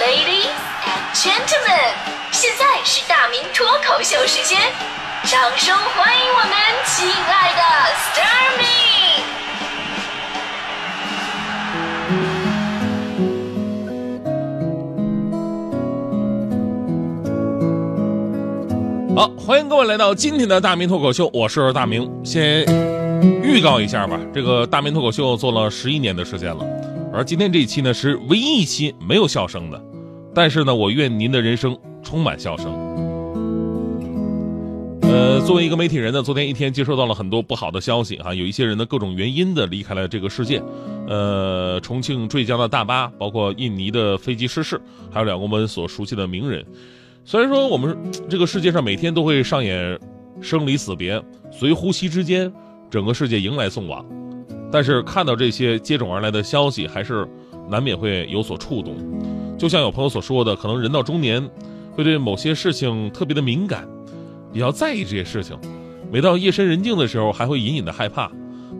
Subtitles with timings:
[0.00, 0.52] Ladies
[0.84, 1.94] and gentlemen，
[2.30, 4.60] 现在是大明脱口秀时间，
[5.24, 6.52] 掌声欢迎我们
[6.86, 7.62] 亲爱的
[7.94, 8.64] s t a r m y
[19.16, 22.08] 好，欢迎各位来到今天的大明脱口秀，我是大明。
[22.24, 22.64] 先
[23.42, 26.64] 预告一下吧，这个大明脱口秀做了十一年的时间了。
[27.18, 29.84] 而今天这一期呢，是唯一一期没有笑声的，
[30.32, 32.66] 但是呢，我愿您的人生充满笑声。
[35.02, 40.62] 呃，作为一个媒体人呢，昨天一天接收到了很多不好的消息啊，有一些人的各种原因的离开了这个世界，
[41.08, 46.64] 呃，重庆坠江的大巴，包括印尼的飞机失事，还有两个我们所熟悉的名人。
[47.24, 47.98] 虽然说我们
[48.28, 49.98] 这个世界上每天都会上演
[50.40, 52.52] 生离死别，随呼吸之间，
[52.88, 54.06] 整个世界迎来送往。
[54.70, 57.26] 但是看到这些接踵而来的消息，还是
[57.68, 58.96] 难免会有所触动。
[59.58, 61.42] 就像有朋友所说的，可能人到中年，
[61.94, 63.88] 会对某些事情特别的敏感，
[64.52, 65.58] 比较在意这些事情。
[66.12, 68.30] 每到夜深人静的时候，还会隐隐的害怕，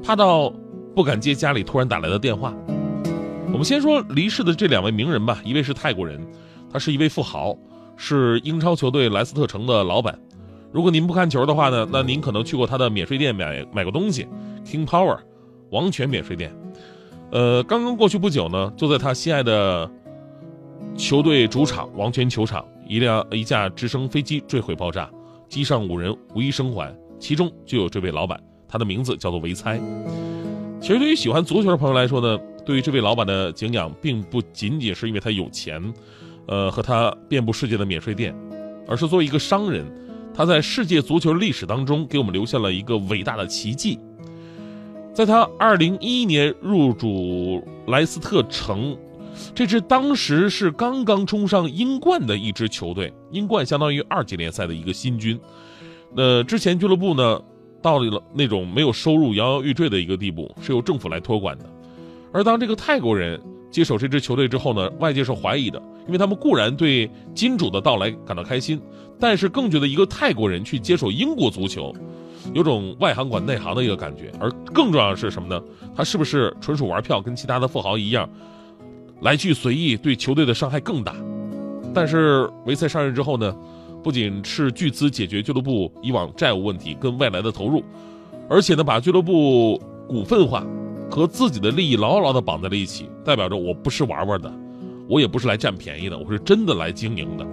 [0.02, 0.52] 怕到
[0.94, 2.54] 不敢接家里突然打来的电话。
[3.50, 6.20] 我们先说离世的这两位名人吧，一位是泰国人，
[6.72, 7.56] 他是一位富豪，
[7.96, 10.18] 是英超球队莱斯特城的老板。
[10.70, 14.26] 如果您不看球的话呢，那您可能去过他的免税店买买过东西
[14.64, 15.18] ，King Power。
[15.70, 16.52] 王权免税店，
[17.30, 19.90] 呃，刚刚过去不久呢，就在他心爱的
[20.96, 25.10] 球队主场王权球场，一辆一架直升飞机坠毁爆炸，
[25.48, 29.78] 机上五人无一生还，其中就有这位老板，他的名字叫做维猜。
[30.80, 35.82] 其实对于喜欢足球的朋友来说呢，对于这位老板的敬仰，并不仅仅是因为他有钱，
[36.46, 38.34] 呃，和他遍布世界的免税店，
[38.86, 39.84] 而是作为一个商人，
[40.32, 43.98] 他在世界足球历史当中给我们留下了一个伟大的奇迹。
[45.18, 48.96] 在他二零一一年入主莱斯特城，
[49.52, 55.36] 这支当时是刚刚冲上英冠的一支球队，英冠相当于二级联赛的一个新军。
[56.14, 57.42] 那之前俱乐部呢，
[57.82, 61.64] 到了那种没有收入、摇摇欲坠的一个地步，是由政府来托管的。
[62.32, 63.40] 而当这个泰国人
[63.72, 68.80] 接手这支球队之后呢，外界是怀疑的，因为他们固然对金主的到来感到开心，
[69.18, 71.92] 但是更觉得一个泰国人去接手英国足球。
[72.54, 75.62] 有种外行管内行的一个感觉，而更重要的是什么呢？
[75.94, 78.28] 他是不是纯属玩票，跟其他的富豪一样，
[79.20, 81.14] 来去随意，对球队的伤害更大？
[81.94, 83.54] 但是维塞上任之后呢，
[84.02, 87.82] 不仅是巨资解决俱乐部以往债务问题跟外来的投入，
[88.48, 90.64] 而且呢，把俱乐部股份化
[91.10, 94.52] 和自己的利益牢牢的绑在了一起，代表着我不是玩玩的，
[95.08, 97.46] 我也不是来占便宜的，我是真的来经营的。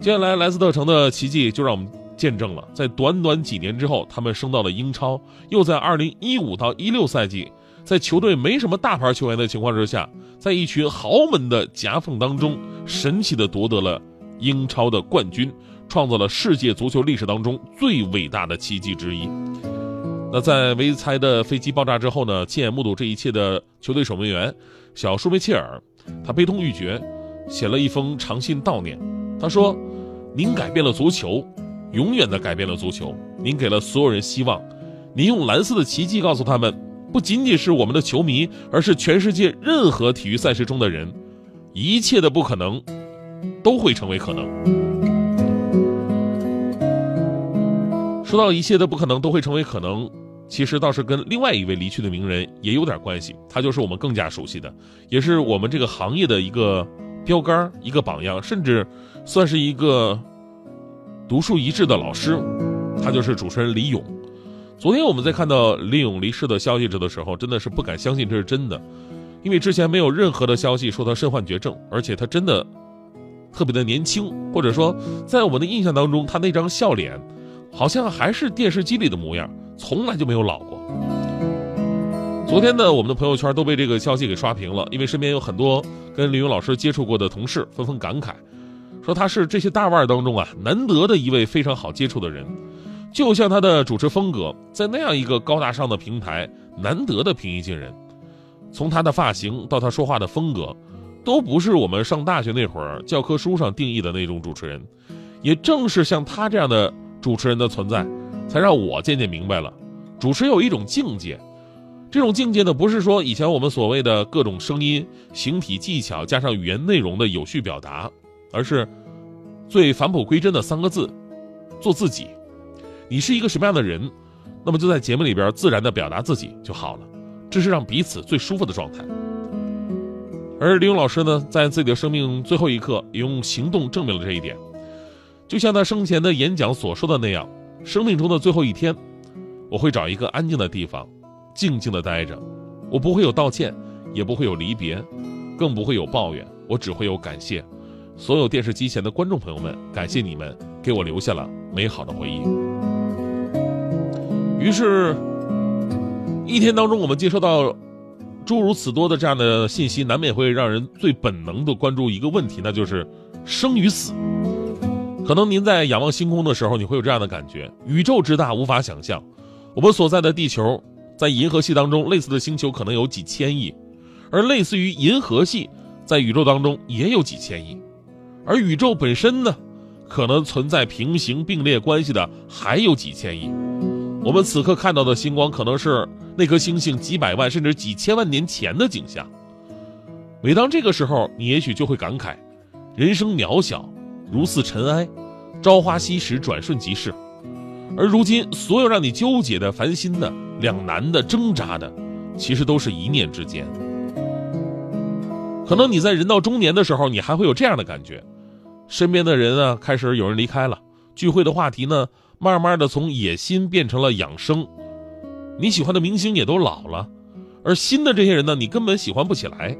[0.00, 1.88] 接下来莱斯特城的奇迹就让我们。
[2.22, 7.50] 见证了在短短几年之后，他们升到了英超，又在二零一五到一六赛季，
[7.82, 12.56] 在球队没什么大牌球员的情况之下，在一群豪门的夹缝当中，
[12.86, 14.00] 神奇的夺得了
[14.38, 15.52] 英超的冠军，
[15.88, 19.28] 创造了世界足球历史当中最伟大的奇迹之一。
[20.32, 22.46] 那在维猜的飞机爆炸之后呢？
[22.46, 24.54] 亲眼目睹这一切的球队守门员
[24.94, 25.82] 小舒梅切尔，
[26.24, 27.02] 他悲痛欲绝，
[27.48, 28.96] 写了一封长信悼念。
[29.40, 29.76] 他说
[30.36, 31.44] ：“您改变了足球。”
[31.92, 34.60] 永远的改变了足球，您给了所有人希望，
[35.14, 36.74] 您用蓝色的奇迹告诉他们，
[37.12, 41.12] 不仅仅是我们的球迷，而是全世界任何体育赛事中的人，
[41.74, 42.82] 一切的不可能
[43.62, 44.48] 都会成为可能。
[48.24, 50.10] 说到一切的不可能都会成为可能，
[50.48, 54.74] 其实倒是跟另外一位离去的名人也有点关系，他就是我们更加熟悉的，
[55.10, 56.88] 也是我们这个行业的一个
[57.26, 58.86] 标杆、一个榜样，甚至
[59.26, 60.18] 算是一个。
[61.32, 62.38] 独树一帜的老师，
[63.02, 64.04] 他就是主持人李咏。
[64.76, 68.78] 昨天我们在看到李咏离世的消息的时候，真的是不敢相信这是真的，
[69.42, 72.62] 因为之前没有任何的消息说他身患绝症，而且他真的
[73.50, 74.94] 特别的年轻，或者说
[75.26, 77.18] 在我们的印象当中，他那张笑脸
[77.72, 80.78] 好像还是电视机里的模样，从来就没有老过。
[82.46, 85.82] 昨天呢，我们的朋友圈都被这个消息给刷屏了，因为身边有很多
[86.14, 88.34] 跟李咏老师接触过的同事纷纷感慨。
[89.04, 92.46] 说他是这些大腕当中啊难得的一位非常好接触的人，
[93.12, 97.92] 就像他的主持风格，在那样一个高大上的平台，难得的平易近人。
[98.70, 100.74] 从他的发型到他说话的风格，
[101.24, 104.80] 都不是我们上大学那会儿教科书上定义的那种主持人。
[105.42, 108.06] 也正是像他这样的主持人的存在，
[108.48, 109.72] 才让我渐渐明白了，
[110.20, 111.38] 主持有一种境界。
[112.10, 118.10] 这种境界呢，不是说以前我们所谓的各种声音、形体技巧加上语言内容的有序表达。
[118.52, 118.86] 而是
[119.68, 121.08] 最返璞归真的三个字：
[121.80, 122.28] 做自己。
[123.08, 124.10] 你是一个什么样的人，
[124.64, 127.00] 那么就在节目里边自然的表达自己就好了。
[127.50, 129.04] 这是让彼此最舒服的状态。
[130.60, 134.56] 而李勇老师呢，在自己的生命最后一刻，也用行动证明了这一点。
[135.48, 137.48] 就像他生前的演讲所说的那样，
[137.84, 138.94] 生命中的最后一天，
[139.70, 141.06] 我会找一个安静的地方，
[141.54, 142.40] 静静的待着。
[142.90, 143.74] 我不会有道歉，
[144.14, 145.02] 也不会有离别，
[145.58, 147.62] 更不会有抱怨，我只会有感谢。
[148.16, 152.40] 所有电视机前的观众朋友们，感谢你们给我留下了美好的回忆。
[154.62, 155.16] 于是，
[156.46, 157.74] 一天当中，我们接收到
[158.44, 163.04] 诸如此多的这样的信息，难免会让人最本能的关注一个问题，那就是
[163.44, 164.12] 生与死。
[165.26, 169.20] 可能您在仰望星空的时候，你会有这样的感觉：宇宙之大，无法想象。
[169.74, 170.80] 我们所在的地球，
[171.18, 173.74] 在银河系当中，类似的星球可能有几千亿，
[174.30, 175.68] 而类似于银河系，
[176.04, 177.81] 在宇宙当中也有几千亿。
[178.44, 179.56] 而宇宙本身呢，
[180.08, 183.50] 可能存在平行并列关系的还有几千亿。
[184.24, 189.28] 我们此刻看到的星光，可能是那颗星星几百万甚至几千万年前的景象。
[190.40, 192.36] 每当这个时候，你也许就会感慨：
[192.96, 193.88] 人生渺小，
[194.30, 195.08] 如似尘埃，
[195.62, 197.14] 朝花夕拾，转瞬即逝。
[197.96, 201.92] 而如今，所有让你纠结的、烦心的、两难的、挣扎的，
[202.36, 203.66] 其实都是一念之间。
[205.66, 208.22] 可能你在人到中年的时候，你还会有这样的感觉。
[208.92, 210.78] 身边的人啊，开始有人离开了。
[211.14, 212.08] 聚会的话题呢，
[212.38, 214.68] 慢慢的从野心变成了养生。
[215.58, 217.08] 你喜欢的明星也都老了，
[217.64, 219.74] 而新的这些人呢，你根本喜欢不起来。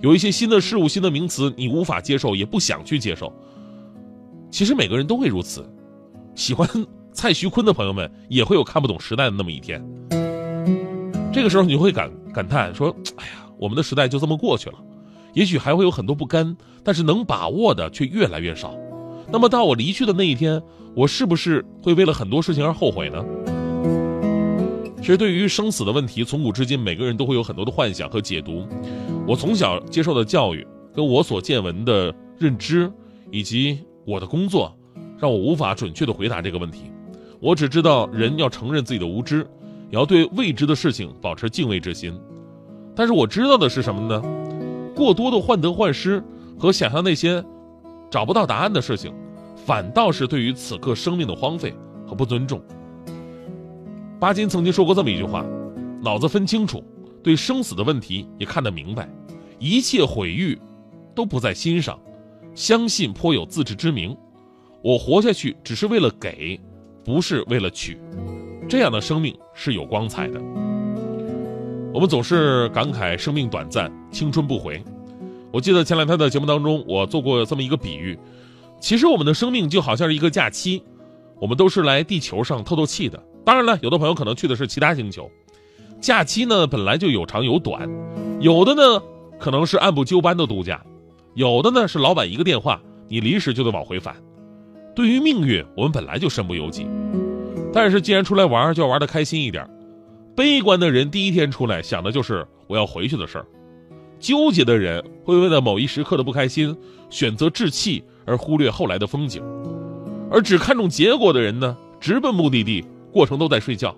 [0.00, 3.30] 有一些新的事物、新的名词，你无法接受，也不想去接受。
[4.50, 5.68] 其实每个人都会如此。
[6.34, 6.66] 喜欢
[7.12, 9.86] 蔡徐坤的朋友们，也会有看不懂时代的那么一天。
[11.30, 14.78] 这个时候，你就会感感叹说：“哎呀，我们的时代就这么过去了。”
[15.34, 18.74] 也许还会有很多不甘，但是能把握的却越来越少。
[19.30, 20.62] 那么到我离去的那一天，
[20.94, 23.24] 我是不是会为了很多事情而后悔呢？
[25.00, 28.66] 其实对于生死的问题，从古至今，每个人都会有很多的幻想和解读。
[29.26, 32.90] 我从小接受的教育，跟我所见闻的认知，
[33.30, 34.76] 以及我的工作，
[35.18, 36.90] 让我无法准确的回答这个问题。
[37.40, 39.46] 我只知道，人要承认自己的无知，
[39.90, 42.18] 也要对未知的事情保持敬畏之心。
[42.96, 44.22] 但是我知道的是什么呢？
[44.98, 46.20] 过多的患得患失
[46.58, 47.42] 和想象那些
[48.10, 49.14] 找不到答案的事情，
[49.64, 51.72] 反倒是对于此刻生命的荒废
[52.04, 52.60] 和不尊重。
[54.18, 55.46] 巴金曾经说过这么一句话
[56.02, 56.82] ：“脑子分清楚，
[57.22, 59.08] 对生死的问题也看得明白，
[59.60, 60.60] 一切毁誉
[61.14, 61.96] 都不在心上，
[62.52, 64.16] 相信颇有自知之明。
[64.82, 66.60] 我活下去只是为了给，
[67.04, 68.00] 不是为了取。
[68.68, 70.42] 这样的生命是有光彩的。”
[71.98, 74.80] 我们总是感慨生命短暂，青春不回。
[75.50, 78.16] 我记得前两天的节目当中，我做过这么一个比喻：
[78.78, 80.80] 其实我们的生命就好像是一个假期，
[81.40, 83.20] 我们都是来地球上透透气的。
[83.44, 85.28] 当然了，有的朋友可能去的是其他星球。
[86.00, 87.90] 假期呢本来就有长有短，
[88.38, 89.02] 有的呢
[89.40, 90.80] 可能是按部就班的度假，
[91.34, 94.14] 有的呢是老板一个电话，你临时就得往回返。
[94.94, 96.86] 对于命运，我们本来就身不由己。
[97.72, 99.68] 但是既然出来玩，就要玩的开心一点。
[100.38, 103.46] 悲观的人第一天出来想的就是我要回去的事儿，
[104.20, 106.76] 纠结的人会为了某一时刻的不开心
[107.10, 109.42] 选择置气而忽略后来的风景，
[110.30, 113.92] 而只看重结果的人呢，直奔目的地，过程都在睡觉，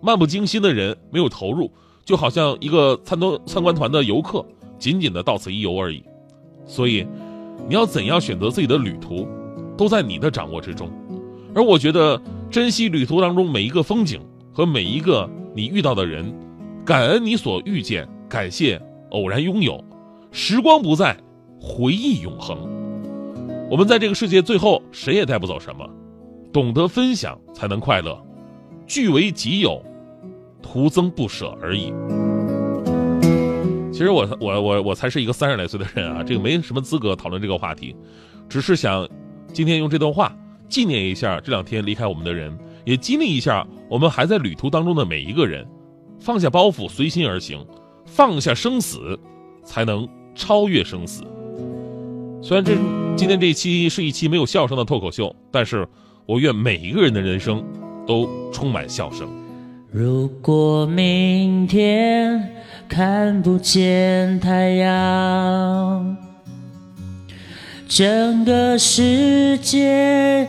[0.00, 1.68] 漫不经心的人没有投入，
[2.04, 4.46] 就好像一个参观参观团的游客，
[4.78, 6.00] 仅仅的到此一游而已。
[6.64, 7.04] 所以，
[7.68, 9.26] 你要怎样选择自己的旅途，
[9.76, 10.88] 都在你的掌握之中。
[11.52, 14.20] 而我觉得，珍惜旅途当中每一个风景
[14.56, 15.28] 和每一个。
[15.54, 16.34] 你遇到的人，
[16.84, 19.82] 感恩你所遇见，感谢偶然拥有。
[20.32, 21.14] 时光不再，
[21.60, 22.56] 回忆永恒。
[23.70, 25.86] 我们在这个世界最后谁也带不走什么，
[26.52, 28.18] 懂得分享才能快乐。
[28.86, 29.82] 据为己有，
[30.62, 31.92] 徒增不舍而已。
[33.92, 37.94] 其实我我我我才是一个三十来岁的人啊，这个没什么资格讨论这个话题，
[38.48, 39.06] 只是想
[39.52, 40.34] 今天用这段话
[40.66, 42.56] 纪念一下这两天离开我们的人。
[42.84, 45.66] 也激励一下我们还在旅途当中的每一个人，
[46.18, 47.64] 放下包袱，随心而行，
[48.04, 49.18] 放下生死，
[49.64, 51.22] 才能超越生死。
[52.42, 52.74] 虽然这
[53.16, 55.88] 今天这一期是一期没有笑声的脱口秀，但是
[56.26, 57.64] 我愿每一个人的人生
[58.06, 59.28] 都充满笑声。
[59.90, 62.54] 如果明天
[62.88, 66.16] 看不见太阳，
[67.88, 70.48] 整个世界。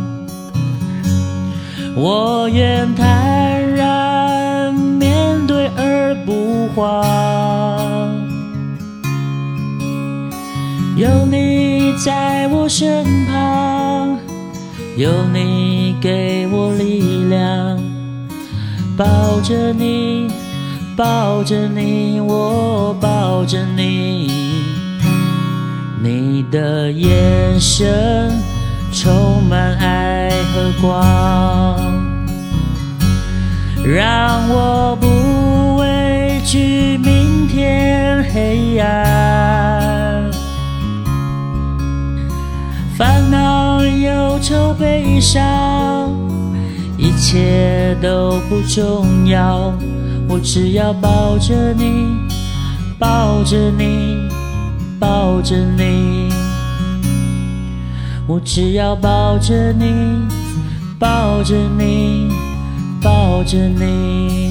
[1.95, 7.05] 我愿坦然面对而不慌，
[10.95, 14.17] 有你在我身旁，
[14.95, 17.77] 有你给我力量，
[18.97, 20.31] 抱着你，
[20.95, 24.31] 抱着你，我抱着你，
[26.01, 28.31] 你的眼神
[28.93, 31.40] 充满爱和光，
[33.93, 40.31] 让我不畏惧明天黑暗，
[42.97, 46.09] 烦恼、忧愁、悲伤，
[46.97, 49.73] 一切都不重要，
[50.29, 52.15] 我只要抱着你，
[52.97, 54.15] 抱着你，
[55.01, 56.31] 抱着你。
[58.25, 59.93] 我只要抱着你，
[60.97, 62.30] 抱着你，
[63.01, 64.50] 抱着你。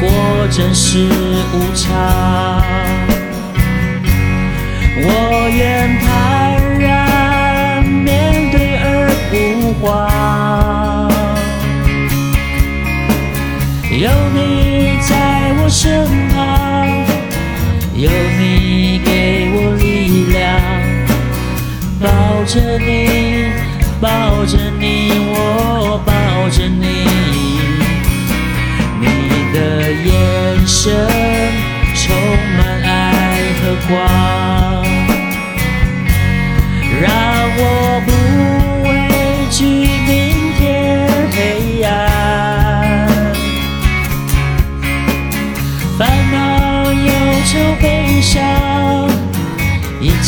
[0.00, 1.08] 果真是
[1.52, 2.62] 无常，
[4.98, 6.06] 我愿坦
[6.78, 9.84] 然面对而不慌。
[13.90, 16.36] 有你在我身旁，
[17.94, 20.44] 有你给我力量，
[21.98, 22.06] 抱
[22.44, 23.48] 着你，
[24.00, 25.15] 抱着你，